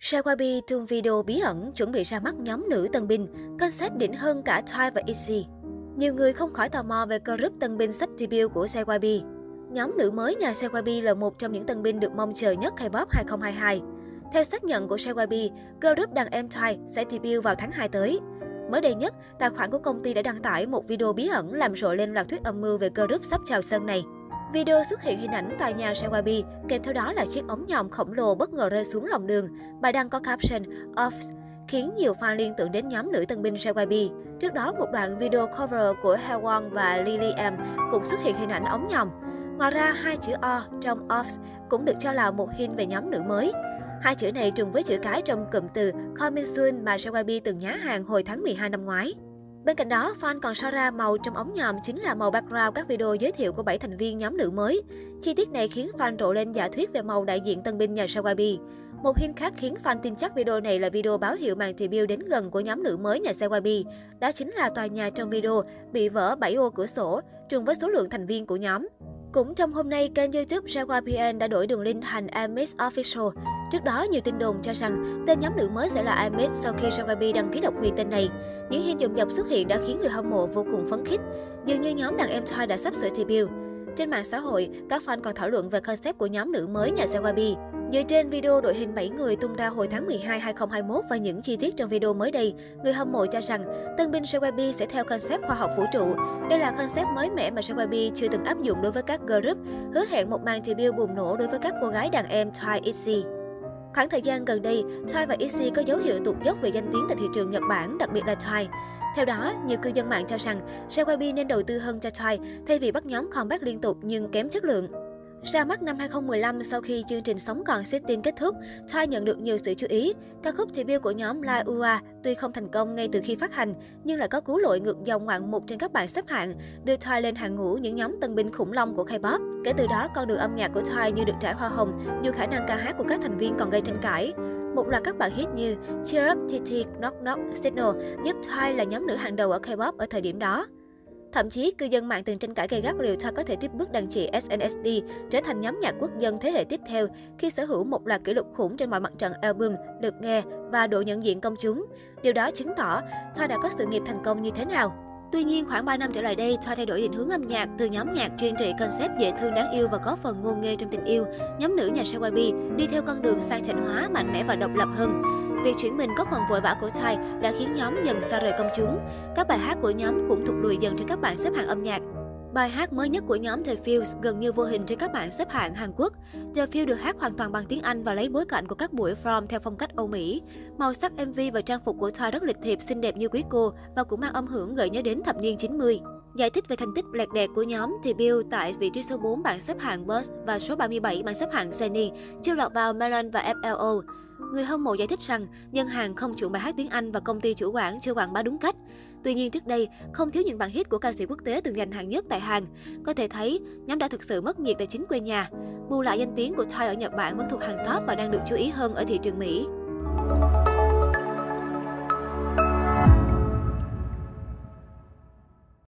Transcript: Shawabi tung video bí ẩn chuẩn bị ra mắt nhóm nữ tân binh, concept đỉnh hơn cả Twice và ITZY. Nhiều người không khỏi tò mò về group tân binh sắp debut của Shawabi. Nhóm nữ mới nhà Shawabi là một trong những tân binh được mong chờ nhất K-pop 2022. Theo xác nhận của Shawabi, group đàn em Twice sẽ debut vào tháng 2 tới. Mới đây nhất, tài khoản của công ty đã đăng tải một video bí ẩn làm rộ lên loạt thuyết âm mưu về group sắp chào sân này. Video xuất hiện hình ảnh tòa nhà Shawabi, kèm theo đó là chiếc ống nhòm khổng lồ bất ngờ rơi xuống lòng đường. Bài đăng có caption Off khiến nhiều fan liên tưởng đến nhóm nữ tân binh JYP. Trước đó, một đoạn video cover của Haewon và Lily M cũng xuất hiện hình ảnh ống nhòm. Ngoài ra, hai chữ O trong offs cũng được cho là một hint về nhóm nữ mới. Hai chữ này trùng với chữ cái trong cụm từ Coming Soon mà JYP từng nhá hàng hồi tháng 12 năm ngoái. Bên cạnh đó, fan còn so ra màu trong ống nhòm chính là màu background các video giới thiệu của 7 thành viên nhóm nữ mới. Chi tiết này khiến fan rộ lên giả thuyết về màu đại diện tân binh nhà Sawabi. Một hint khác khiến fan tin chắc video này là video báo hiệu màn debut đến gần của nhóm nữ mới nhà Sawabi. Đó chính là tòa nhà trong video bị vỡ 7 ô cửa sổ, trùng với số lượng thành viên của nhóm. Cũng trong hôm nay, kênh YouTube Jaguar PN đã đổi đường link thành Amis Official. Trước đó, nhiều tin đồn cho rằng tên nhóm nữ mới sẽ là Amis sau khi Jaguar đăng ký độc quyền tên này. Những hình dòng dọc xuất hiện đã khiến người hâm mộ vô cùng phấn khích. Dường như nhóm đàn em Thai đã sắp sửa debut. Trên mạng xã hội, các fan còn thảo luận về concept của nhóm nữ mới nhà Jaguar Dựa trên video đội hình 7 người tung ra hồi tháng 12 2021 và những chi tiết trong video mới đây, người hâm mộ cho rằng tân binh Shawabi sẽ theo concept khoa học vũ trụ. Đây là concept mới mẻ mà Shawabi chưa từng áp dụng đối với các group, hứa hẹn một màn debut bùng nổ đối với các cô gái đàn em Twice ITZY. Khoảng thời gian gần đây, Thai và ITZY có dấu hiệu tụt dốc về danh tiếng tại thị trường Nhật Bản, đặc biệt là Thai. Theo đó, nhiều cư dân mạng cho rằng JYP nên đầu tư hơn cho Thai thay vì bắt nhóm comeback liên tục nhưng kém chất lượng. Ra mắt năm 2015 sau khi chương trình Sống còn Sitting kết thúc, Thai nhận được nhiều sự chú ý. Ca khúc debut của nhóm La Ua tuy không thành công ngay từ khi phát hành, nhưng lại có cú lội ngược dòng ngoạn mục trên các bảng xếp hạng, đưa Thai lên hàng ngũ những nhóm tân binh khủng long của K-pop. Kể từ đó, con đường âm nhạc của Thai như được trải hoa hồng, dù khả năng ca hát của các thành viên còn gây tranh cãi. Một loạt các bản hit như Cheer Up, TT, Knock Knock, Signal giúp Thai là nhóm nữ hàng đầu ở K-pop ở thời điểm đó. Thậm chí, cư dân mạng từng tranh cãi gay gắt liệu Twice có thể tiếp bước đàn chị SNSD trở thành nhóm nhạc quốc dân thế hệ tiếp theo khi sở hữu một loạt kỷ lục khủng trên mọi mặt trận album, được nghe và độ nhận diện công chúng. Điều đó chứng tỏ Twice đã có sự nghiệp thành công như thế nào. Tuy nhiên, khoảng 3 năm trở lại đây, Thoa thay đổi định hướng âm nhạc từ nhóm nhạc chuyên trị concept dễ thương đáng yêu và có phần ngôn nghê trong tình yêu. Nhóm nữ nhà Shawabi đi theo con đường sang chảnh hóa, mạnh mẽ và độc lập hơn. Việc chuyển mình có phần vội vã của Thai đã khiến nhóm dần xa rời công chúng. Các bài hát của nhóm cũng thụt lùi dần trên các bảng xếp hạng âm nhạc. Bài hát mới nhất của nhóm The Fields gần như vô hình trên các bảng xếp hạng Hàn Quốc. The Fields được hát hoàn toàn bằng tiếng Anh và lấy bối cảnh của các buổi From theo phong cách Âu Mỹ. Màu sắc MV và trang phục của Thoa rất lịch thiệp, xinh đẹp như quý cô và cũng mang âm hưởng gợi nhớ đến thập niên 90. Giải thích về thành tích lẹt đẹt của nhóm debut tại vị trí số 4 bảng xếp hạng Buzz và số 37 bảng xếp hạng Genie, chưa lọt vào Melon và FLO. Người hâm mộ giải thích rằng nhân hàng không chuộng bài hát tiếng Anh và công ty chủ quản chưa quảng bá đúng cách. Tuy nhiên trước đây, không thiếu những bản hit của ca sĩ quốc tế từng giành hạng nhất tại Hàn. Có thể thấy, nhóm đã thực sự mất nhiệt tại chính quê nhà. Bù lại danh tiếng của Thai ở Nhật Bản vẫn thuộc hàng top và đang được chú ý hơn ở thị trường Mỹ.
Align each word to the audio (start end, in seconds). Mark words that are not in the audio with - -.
Shawabi 0.00 0.60
tung 0.66 0.86
video 0.86 1.22
bí 1.22 1.40
ẩn 1.40 1.72
chuẩn 1.72 1.92
bị 1.92 2.02
ra 2.02 2.20
mắt 2.20 2.34
nhóm 2.34 2.68
nữ 2.68 2.88
tân 2.92 3.08
binh, 3.08 3.26
concept 3.60 3.96
đỉnh 3.96 4.14
hơn 4.14 4.42
cả 4.42 4.62
Twice 4.66 4.90
và 4.94 5.02
ITZY. 5.06 5.44
Nhiều 5.96 6.14
người 6.14 6.32
không 6.32 6.52
khỏi 6.52 6.68
tò 6.68 6.82
mò 6.82 7.06
về 7.06 7.18
group 7.24 7.52
tân 7.60 7.78
binh 7.78 7.92
sắp 7.92 8.08
debut 8.18 8.52
của 8.54 8.66
Shawabi. 8.66 9.22
Nhóm 9.72 9.96
nữ 9.98 10.10
mới 10.10 10.34
nhà 10.34 10.52
Shawabi 10.52 11.02
là 11.02 11.14
một 11.14 11.38
trong 11.38 11.52
những 11.52 11.66
tân 11.66 11.82
binh 11.82 12.00
được 12.00 12.12
mong 12.12 12.32
chờ 12.34 12.52
nhất 12.52 12.74
K-pop 12.76 13.06
2022. 13.10 13.80
Theo 14.32 14.44
xác 14.44 14.64
nhận 14.64 14.88
của 14.88 14.96
Shawabi, 14.96 15.50
group 15.80 16.12
đàn 16.12 16.28
em 16.30 16.48
Twice 16.48 16.78
sẽ 16.94 17.04
debut 17.10 17.44
vào 17.44 17.54
tháng 17.54 17.70
2 17.70 17.88
tới. 17.88 18.20
Mới 18.70 18.80
đây 18.80 18.94
nhất, 18.94 19.14
tài 19.38 19.50
khoản 19.50 19.70
của 19.70 19.78
công 19.78 20.02
ty 20.02 20.14
đã 20.14 20.22
đăng 20.22 20.42
tải 20.42 20.66
một 20.66 20.88
video 20.88 21.12
bí 21.12 21.28
ẩn 21.28 21.52
làm 21.54 21.76
rộ 21.76 21.94
lên 21.94 22.14
loạt 22.14 22.28
thuyết 22.28 22.44
âm 22.44 22.60
mưu 22.60 22.78
về 22.78 22.90
group 22.94 23.24
sắp 23.24 23.40
chào 23.44 23.62
sân 23.62 23.86
này. 23.86 24.02
Video 24.52 24.84
xuất 24.84 25.02
hiện 25.02 25.18
hình 25.18 25.30
ảnh 25.30 25.56
tòa 25.58 25.70
nhà 25.70 25.92
Shawabi, 25.92 26.42
kèm 26.68 26.82
theo 26.82 26.92
đó 26.92 27.12
là 27.12 27.24
chiếc 27.30 27.48
ống 27.48 27.66
nhòm 27.66 27.88
khổng 27.90 28.12
lồ 28.12 28.34
bất 28.34 28.52
ngờ 28.52 28.68
rơi 28.68 28.84
xuống 28.84 29.06
lòng 29.06 29.26
đường. 29.26 29.48
Bài 29.80 29.92
đăng 29.92 30.08
có 30.08 30.20
caption 30.20 30.62
Off 30.94 31.10
khiến 31.68 31.94
nhiều 31.96 32.14
fan 32.20 32.36
liên 32.36 32.54
tưởng 32.56 32.72
đến 32.72 32.88
nhóm 32.88 33.12
nữ 33.12 33.24
tân 33.28 33.42
binh 33.42 33.54
JYP. 33.54 34.10
Trước 34.40 34.54
đó, 34.54 34.72
một 34.72 34.86
đoạn 34.92 35.18
video 35.18 35.46
cover 35.46 35.96
của 36.02 36.16
Haewon 36.28 36.70
và 36.70 37.02
Lily 37.06 37.32
M 37.50 37.54
cũng 37.90 38.06
xuất 38.06 38.20
hiện 38.20 38.36
hình 38.38 38.48
ảnh 38.48 38.64
ống 38.64 38.88
nhòm. 38.88 39.08
Ngoài 39.58 39.70
ra, 39.70 39.92
hai 39.92 40.16
chữ 40.16 40.32
O 40.40 40.62
trong 40.80 41.08
offs 41.08 41.36
cũng 41.68 41.84
được 41.84 41.96
cho 42.00 42.12
là 42.12 42.30
một 42.30 42.48
hint 42.56 42.76
về 42.76 42.86
nhóm 42.86 43.10
nữ 43.10 43.22
mới. 43.28 43.52
Hai 44.00 44.14
chữ 44.14 44.32
này 44.32 44.50
trùng 44.50 44.72
với 44.72 44.82
chữ 44.82 44.96
cái 45.02 45.22
trong 45.22 45.46
cụm 45.52 45.64
từ 45.74 45.92
Coming 46.18 46.46
Soon 46.46 46.84
mà 46.84 46.96
JYP 46.96 47.40
từng 47.44 47.58
nhá 47.58 47.76
hàng 47.80 48.04
hồi 48.04 48.22
tháng 48.22 48.42
12 48.42 48.70
năm 48.70 48.84
ngoái. 48.84 49.14
Bên 49.64 49.76
cạnh 49.76 49.88
đó, 49.88 50.14
fan 50.20 50.40
còn 50.40 50.54
so 50.54 50.70
ra 50.70 50.90
màu 50.90 51.16
trong 51.18 51.34
ống 51.34 51.54
nhòm 51.54 51.76
chính 51.82 52.00
là 52.00 52.14
màu 52.14 52.30
background 52.30 52.74
các 52.74 52.88
video 52.88 53.14
giới 53.14 53.32
thiệu 53.32 53.52
của 53.52 53.62
7 53.62 53.78
thành 53.78 53.96
viên 53.96 54.18
nhóm 54.18 54.36
nữ 54.36 54.50
mới. 54.50 54.82
Chi 55.22 55.34
tiết 55.34 55.50
này 55.50 55.68
khiến 55.68 55.90
fan 55.98 56.16
rộ 56.18 56.32
lên 56.32 56.52
giả 56.52 56.68
thuyết 56.68 56.92
về 56.92 57.02
màu 57.02 57.24
đại 57.24 57.40
diện 57.40 57.62
tân 57.62 57.78
binh 57.78 57.94
nhà 57.94 58.06
Sawabi. 58.06 58.58
Một 59.02 59.18
hint 59.18 59.36
khác 59.36 59.52
khiến 59.56 59.74
fan 59.84 59.98
tin 60.02 60.16
chắc 60.16 60.34
video 60.36 60.60
này 60.60 60.80
là 60.80 60.88
video 60.88 61.18
báo 61.18 61.34
hiệu 61.34 61.54
màn 61.54 61.78
debut 61.78 62.08
đến 62.08 62.20
gần 62.20 62.50
của 62.50 62.60
nhóm 62.60 62.82
nữ 62.82 62.96
mới 62.96 63.20
nhà 63.20 63.32
Sawabi. 63.32 63.84
Đó 64.20 64.32
chính 64.32 64.50
là 64.50 64.70
tòa 64.74 64.86
nhà 64.86 65.10
trong 65.10 65.30
video 65.30 65.62
bị 65.92 66.08
vỡ 66.08 66.36
7 66.40 66.54
ô 66.54 66.70
cửa 66.70 66.86
sổ, 66.86 67.20
trùng 67.48 67.64
với 67.64 67.74
số 67.74 67.88
lượng 67.88 68.10
thành 68.10 68.26
viên 68.26 68.46
của 68.46 68.56
nhóm. 68.56 68.88
Cũng 69.32 69.54
trong 69.54 69.72
hôm 69.72 69.88
nay, 69.88 70.10
kênh 70.14 70.32
YouTube 70.32 70.72
Jaguar 70.72 71.02
PN 71.02 71.38
đã 71.38 71.48
đổi 71.48 71.66
đường 71.66 71.80
link 71.80 72.02
thành 72.02 72.26
Amis 72.26 72.74
Official. 72.74 73.30
Trước 73.70 73.84
đó, 73.84 74.06
nhiều 74.10 74.20
tin 74.20 74.38
đồn 74.38 74.62
cho 74.62 74.72
rằng 74.72 75.24
tên 75.26 75.40
nhóm 75.40 75.56
nữ 75.56 75.68
mới 75.74 75.90
sẽ 75.90 76.02
là 76.02 76.12
Amis 76.12 76.50
sau 76.52 76.72
khi 76.72 76.88
Jaguar 76.88 77.34
đăng 77.34 77.50
ký 77.52 77.60
độc 77.60 77.74
quyền 77.82 77.96
tên 77.96 78.10
này. 78.10 78.30
Những 78.70 78.82
hình 78.82 79.00
dòng 79.00 79.16
dọc 79.16 79.32
xuất 79.32 79.48
hiện 79.48 79.68
đã 79.68 79.78
khiến 79.86 79.98
người 79.98 80.08
hâm 80.08 80.30
mộ 80.30 80.46
vô 80.46 80.64
cùng 80.72 80.86
phấn 80.90 81.04
khích. 81.04 81.20
Dường 81.66 81.80
như 81.80 81.90
nhóm 81.90 82.16
đàn 82.16 82.30
em 82.30 82.42
Thai 82.46 82.66
đã 82.66 82.76
sắp 82.76 82.94
sửa 82.94 83.08
debut. 83.14 83.50
Trên 83.96 84.10
mạng 84.10 84.24
xã 84.24 84.38
hội, 84.38 84.70
các 84.90 85.02
fan 85.06 85.20
còn 85.20 85.34
thảo 85.34 85.48
luận 85.48 85.68
về 85.68 85.80
concept 85.80 86.18
của 86.18 86.26
nhóm 86.26 86.52
nữ 86.52 86.66
mới 86.66 86.90
nhà 86.90 87.04
Jaguar 87.04 87.54
Dựa 87.92 88.02
trên 88.02 88.30
video 88.30 88.60
đội 88.60 88.74
hình 88.74 88.94
7 88.94 89.08
người 89.08 89.36
tung 89.36 89.56
ra 89.56 89.68
hồi 89.68 89.88
tháng 89.88 90.06
12 90.06 90.40
2021 90.40 91.04
và 91.10 91.16
những 91.16 91.42
chi 91.42 91.56
tiết 91.56 91.76
trong 91.76 91.88
video 91.88 92.14
mới 92.14 92.30
đây, 92.30 92.54
người 92.84 92.92
hâm 92.92 93.12
mộ 93.12 93.26
cho 93.26 93.40
rằng 93.40 93.62
tân 93.98 94.10
binh 94.10 94.22
Shawabi 94.22 94.72
sẽ 94.72 94.86
theo 94.86 95.04
concept 95.04 95.42
khoa 95.46 95.56
học 95.56 95.70
vũ 95.76 95.84
trụ. 95.92 96.14
Đây 96.50 96.58
là 96.58 96.70
concept 96.70 97.08
mới 97.14 97.30
mẻ 97.30 97.50
mà 97.50 97.60
Shawabi 97.60 98.10
chưa 98.14 98.28
từng 98.28 98.44
áp 98.44 98.62
dụng 98.62 98.82
đối 98.82 98.92
với 98.92 99.02
các 99.02 99.20
group, 99.26 99.58
hứa 99.94 100.04
hẹn 100.10 100.30
một 100.30 100.42
màn 100.44 100.64
debut 100.64 100.96
bùng 100.96 101.14
nổ 101.14 101.36
đối 101.36 101.48
với 101.48 101.58
các 101.58 101.74
cô 101.82 101.88
gái 101.88 102.10
đàn 102.10 102.28
em 102.28 102.50
Twice 102.50 102.80
ITZY. 102.82 103.39
Khoảng 103.94 104.08
thời 104.08 104.22
gian 104.22 104.44
gần 104.44 104.62
đây, 104.62 104.84
Thai 105.08 105.26
và 105.26 105.34
ITZY 105.34 105.70
có 105.74 105.82
dấu 105.82 105.98
hiệu 105.98 106.18
tụt 106.24 106.36
dốc 106.44 106.56
về 106.62 106.68
danh 106.68 106.90
tiếng 106.92 107.04
tại 107.08 107.16
thị 107.20 107.26
trường 107.34 107.50
Nhật 107.50 107.62
Bản, 107.68 107.98
đặc 107.98 108.10
biệt 108.12 108.22
là 108.26 108.34
Thai. 108.34 108.68
Theo 109.16 109.24
đó, 109.24 109.54
nhiều 109.66 109.78
cư 109.82 109.90
dân 109.94 110.08
mạng 110.08 110.24
cho 110.28 110.38
rằng 110.38 110.60
JYP 110.88 111.34
nên 111.34 111.48
đầu 111.48 111.62
tư 111.62 111.78
hơn 111.78 112.00
cho 112.00 112.10
Thai 112.14 112.38
thay 112.68 112.78
vì 112.78 112.92
bắt 112.92 113.06
nhóm 113.06 113.30
comeback 113.30 113.62
liên 113.62 113.80
tục 113.80 113.96
nhưng 114.02 114.30
kém 114.30 114.48
chất 114.48 114.64
lượng. 114.64 115.09
Ra 115.44 115.64
mắt 115.64 115.82
năm 115.82 115.98
2015 115.98 116.64
sau 116.64 116.80
khi 116.80 117.04
chương 117.08 117.22
trình 117.22 117.38
Sống 117.38 117.64
còn 117.64 117.84
Sitting 117.84 118.22
kết 118.22 118.34
thúc, 118.36 118.54
Thai 118.88 119.06
nhận 119.06 119.24
được 119.24 119.38
nhiều 119.38 119.58
sự 119.58 119.74
chú 119.74 119.86
ý. 119.90 120.12
Ca 120.42 120.52
khúc 120.52 120.68
debut 120.72 121.02
của 121.02 121.10
nhóm 121.10 121.42
La 121.42 121.62
Ua 121.66 121.86
tuy 122.24 122.34
không 122.34 122.52
thành 122.52 122.68
công 122.68 122.94
ngay 122.94 123.08
từ 123.12 123.20
khi 123.24 123.36
phát 123.36 123.54
hành, 123.54 123.74
nhưng 124.04 124.18
lại 124.18 124.28
có 124.28 124.40
cú 124.40 124.58
lội 124.58 124.80
ngược 124.80 124.96
dòng 125.04 125.24
ngoạn 125.24 125.50
mục 125.50 125.64
trên 125.66 125.78
các 125.78 125.92
bảng 125.92 126.08
xếp 126.08 126.24
hạng, 126.28 126.54
đưa 126.84 126.96
Thai 126.96 127.22
lên 127.22 127.34
hàng 127.34 127.56
ngũ 127.56 127.74
những 127.74 127.96
nhóm 127.96 128.16
tân 128.20 128.34
binh 128.34 128.52
khủng 128.52 128.72
long 128.72 128.94
của 128.94 129.04
K-pop. 129.04 129.62
Kể 129.64 129.72
từ 129.76 129.86
đó, 129.86 130.08
con 130.14 130.28
đường 130.28 130.38
âm 130.38 130.56
nhạc 130.56 130.70
của 130.74 130.82
Thai 130.82 131.12
như 131.12 131.24
được 131.24 131.36
trải 131.40 131.54
hoa 131.54 131.68
hồng, 131.68 132.20
dù 132.22 132.32
khả 132.32 132.46
năng 132.46 132.64
ca 132.68 132.76
hát 132.76 132.94
của 132.98 133.04
các 133.08 133.20
thành 133.22 133.38
viên 133.38 133.54
còn 133.58 133.70
gây 133.70 133.80
tranh 133.80 133.98
cãi. 134.02 134.32
Một 134.74 134.88
loạt 134.88 135.04
các 135.04 135.18
bản 135.18 135.32
hit 135.34 135.48
như 135.54 135.76
Cheer 136.04 136.32
Up, 136.32 136.38
TT, 136.48 136.70
Knock 136.98 137.16
Knock, 137.20 137.40
Signal 137.62 137.90
giúp 138.24 138.36
Thai 138.48 138.74
là 138.74 138.84
nhóm 138.84 139.06
nữ 139.06 139.16
hàng 139.16 139.36
đầu 139.36 139.50
ở 139.50 139.58
K-pop 139.58 139.92
ở 139.98 140.06
thời 140.10 140.20
điểm 140.20 140.38
đó. 140.38 140.66
Thậm 141.32 141.50
chí, 141.50 141.70
cư 141.78 141.86
dân 141.86 142.08
mạng 142.08 142.24
từng 142.24 142.38
tranh 142.38 142.54
cãi 142.54 142.68
gay 142.70 142.80
gắt 142.80 142.94
liệu 142.98 143.14
Twice 143.14 143.34
có 143.36 143.42
thể 143.42 143.56
tiếp 143.56 143.70
bước 143.74 143.92
đàn 143.92 144.06
chị 144.08 144.30
SNSD 144.42 144.88
trở 145.30 145.40
thành 145.44 145.60
nhóm 145.60 145.80
nhạc 145.80 145.94
quốc 145.98 146.10
dân 146.18 146.38
thế 146.40 146.50
hệ 146.50 146.64
tiếp 146.64 146.80
theo 146.86 147.06
khi 147.38 147.50
sở 147.50 147.64
hữu 147.64 147.84
một 147.84 148.06
loạt 148.06 148.24
kỷ 148.24 148.34
lục 148.34 148.46
khủng 148.54 148.76
trên 148.76 148.90
mọi 148.90 149.00
mặt 149.00 149.12
trận 149.18 149.32
album, 149.42 149.74
được 150.00 150.14
nghe 150.20 150.42
và 150.70 150.86
độ 150.86 151.00
nhận 151.00 151.24
diện 151.24 151.40
công 151.40 151.54
chúng. 151.58 151.86
Điều 152.22 152.32
đó 152.32 152.50
chứng 152.50 152.72
tỏ 152.76 153.00
Twice 153.34 153.48
đã 153.48 153.56
có 153.62 153.70
sự 153.78 153.86
nghiệp 153.86 154.02
thành 154.06 154.22
công 154.24 154.42
như 154.42 154.50
thế 154.56 154.64
nào. 154.64 155.09
Tuy 155.32 155.44
nhiên, 155.44 155.64
khoảng 155.68 155.84
3 155.84 155.96
năm 155.96 156.12
trở 156.12 156.22
lại 156.22 156.36
đây, 156.36 156.58
Thoa 156.64 156.74
thay 156.74 156.86
đổi 156.86 157.00
định 157.00 157.12
hướng 157.12 157.28
âm 157.28 157.48
nhạc 157.48 157.68
từ 157.78 157.86
nhóm 157.86 158.14
nhạc 158.14 158.30
chuyên 158.40 158.54
trị 158.58 158.72
concept 158.80 159.18
dễ 159.20 159.32
thương 159.40 159.54
đáng 159.54 159.72
yêu 159.72 159.88
và 159.92 159.98
có 159.98 160.16
phần 160.22 160.42
ngôn 160.42 160.60
nghê 160.60 160.76
trong 160.76 160.90
tình 160.90 161.04
yêu. 161.04 161.26
Nhóm 161.58 161.76
nữ 161.76 161.86
nhà 161.86 162.02
Shawabi 162.02 162.76
đi 162.76 162.86
theo 162.86 163.02
con 163.02 163.22
đường 163.22 163.42
sang 163.42 163.64
chảnh 163.64 163.84
hóa, 163.84 164.08
mạnh 164.08 164.32
mẽ 164.32 164.44
và 164.44 164.56
độc 164.56 164.70
lập 164.74 164.88
hơn. 164.96 165.22
Việc 165.64 165.74
chuyển 165.78 165.96
mình 165.96 166.10
có 166.16 166.24
phần 166.30 166.40
vội 166.50 166.60
vã 166.60 166.76
của 166.80 166.90
Thai 166.90 167.18
đã 167.40 167.52
khiến 167.58 167.74
nhóm 167.74 168.04
dần 168.04 168.20
xa 168.30 168.40
rời 168.40 168.52
công 168.58 168.70
chúng. 168.76 168.98
Các 169.36 169.48
bài 169.48 169.58
hát 169.58 169.78
của 169.82 169.90
nhóm 169.90 170.28
cũng 170.28 170.46
thụt 170.46 170.56
lùi 170.58 170.76
dần 170.76 170.96
trên 170.96 171.08
các 171.08 171.20
bảng 171.20 171.36
xếp 171.36 171.50
hạng 171.56 171.68
âm 171.68 171.82
nhạc. 171.82 172.00
Bài 172.52 172.70
hát 172.70 172.92
mới 172.92 173.08
nhất 173.08 173.24
của 173.26 173.36
nhóm 173.36 173.64
The 173.64 173.74
Fields 173.74 174.20
gần 174.22 174.40
như 174.40 174.52
vô 174.52 174.64
hình 174.64 174.82
trên 174.86 174.98
các 174.98 175.12
bảng 175.12 175.32
xếp 175.32 175.50
hạng 175.50 175.74
Hàn 175.74 175.92
Quốc. 175.96 176.12
The 176.54 176.66
Fields 176.66 176.86
được 176.86 176.94
hát 176.94 177.16
hoàn 177.18 177.34
toàn 177.34 177.52
bằng 177.52 177.64
tiếng 177.68 177.82
Anh 177.82 178.04
và 178.04 178.14
lấy 178.14 178.28
bối 178.28 178.44
cảnh 178.46 178.66
của 178.66 178.74
các 178.74 178.92
buổi 178.92 179.14
From 179.24 179.46
theo 179.46 179.60
phong 179.60 179.76
cách 179.76 179.96
Âu 179.96 180.06
Mỹ. 180.06 180.42
Màu 180.78 180.94
sắc 180.94 181.12
MV 181.12 181.40
và 181.52 181.60
trang 181.60 181.80
phục 181.84 181.96
của 181.98 182.10
Thoa 182.10 182.30
rất 182.30 182.42
lịch 182.42 182.56
thiệp, 182.62 182.78
xinh 182.82 183.00
đẹp 183.00 183.16
như 183.16 183.28
quý 183.28 183.44
cô 183.50 183.72
và 183.96 184.04
cũng 184.04 184.20
mang 184.20 184.32
âm 184.32 184.46
hưởng 184.46 184.74
gợi 184.74 184.90
nhớ 184.90 185.02
đến 185.02 185.22
thập 185.22 185.36
niên 185.36 185.56
90. 185.56 186.00
Giải 186.36 186.50
thích 186.50 186.64
về 186.68 186.76
thành 186.76 186.94
tích 186.94 187.04
lẹt 187.12 187.28
đẹt 187.34 187.50
của 187.54 187.62
nhóm 187.62 187.96
debut 188.04 188.46
tại 188.50 188.74
vị 188.78 188.90
trí 188.92 189.02
số 189.02 189.16
4 189.16 189.42
bảng 189.42 189.60
xếp 189.60 189.78
hạng 189.78 190.06
Buzz 190.06 190.44
và 190.46 190.58
số 190.58 190.76
37 190.76 191.22
bảng 191.22 191.34
xếp 191.34 191.48
hạng 191.52 191.70
Genie, 191.80 192.10
chưa 192.42 192.54
lọt 192.54 192.72
vào 192.74 192.92
Melon 192.92 193.30
và 193.30 193.54
FLO. 193.62 194.02
Người 194.52 194.64
hâm 194.64 194.84
mộ 194.84 194.94
giải 194.94 195.08
thích 195.08 195.20
rằng 195.20 195.46
nhân 195.72 195.86
hàng 195.86 196.14
không 196.14 196.36
chuộng 196.36 196.52
bài 196.52 196.62
hát 196.62 196.74
tiếng 196.76 196.88
Anh 196.88 197.12
và 197.12 197.20
công 197.20 197.40
ty 197.40 197.54
chủ 197.54 197.72
quản 197.72 198.00
chưa 198.00 198.14
quảng 198.14 198.32
bá 198.32 198.42
đúng 198.42 198.58
cách. 198.58 198.76
Tuy 199.24 199.34
nhiên 199.34 199.50
trước 199.50 199.66
đây, 199.66 199.88
không 200.12 200.30
thiếu 200.30 200.42
những 200.46 200.58
bản 200.58 200.70
hit 200.70 200.88
của 200.88 200.98
ca 200.98 201.12
sĩ 201.12 201.26
quốc 201.26 201.38
tế 201.44 201.60
từng 201.64 201.76
giành 201.76 201.90
hạng 201.90 202.08
nhất 202.08 202.24
tại 202.28 202.40
Hàn. 202.40 202.64
Có 203.06 203.14
thể 203.14 203.28
thấy, 203.28 203.60
nhóm 203.86 203.98
đã 203.98 204.08
thực 204.08 204.22
sự 204.22 204.40
mất 204.40 204.60
nhiệt 204.60 204.76
tại 204.78 204.86
chính 204.86 205.06
quê 205.06 205.20
nhà. 205.20 205.50
Bù 205.90 206.02
lại 206.02 206.18
danh 206.18 206.32
tiếng 206.36 206.54
của 206.54 206.64
Thai 206.64 206.88
ở 206.88 206.94
Nhật 206.94 207.12
Bản 207.16 207.38
vẫn 207.38 207.46
thuộc 207.50 207.60
hàng 207.62 207.78
top 207.78 208.06
và 208.06 208.14
đang 208.14 208.30
được 208.30 208.40
chú 208.48 208.56
ý 208.56 208.68
hơn 208.68 208.94
ở 208.94 209.04
thị 209.04 209.18
trường 209.22 209.38
Mỹ. 209.38 209.66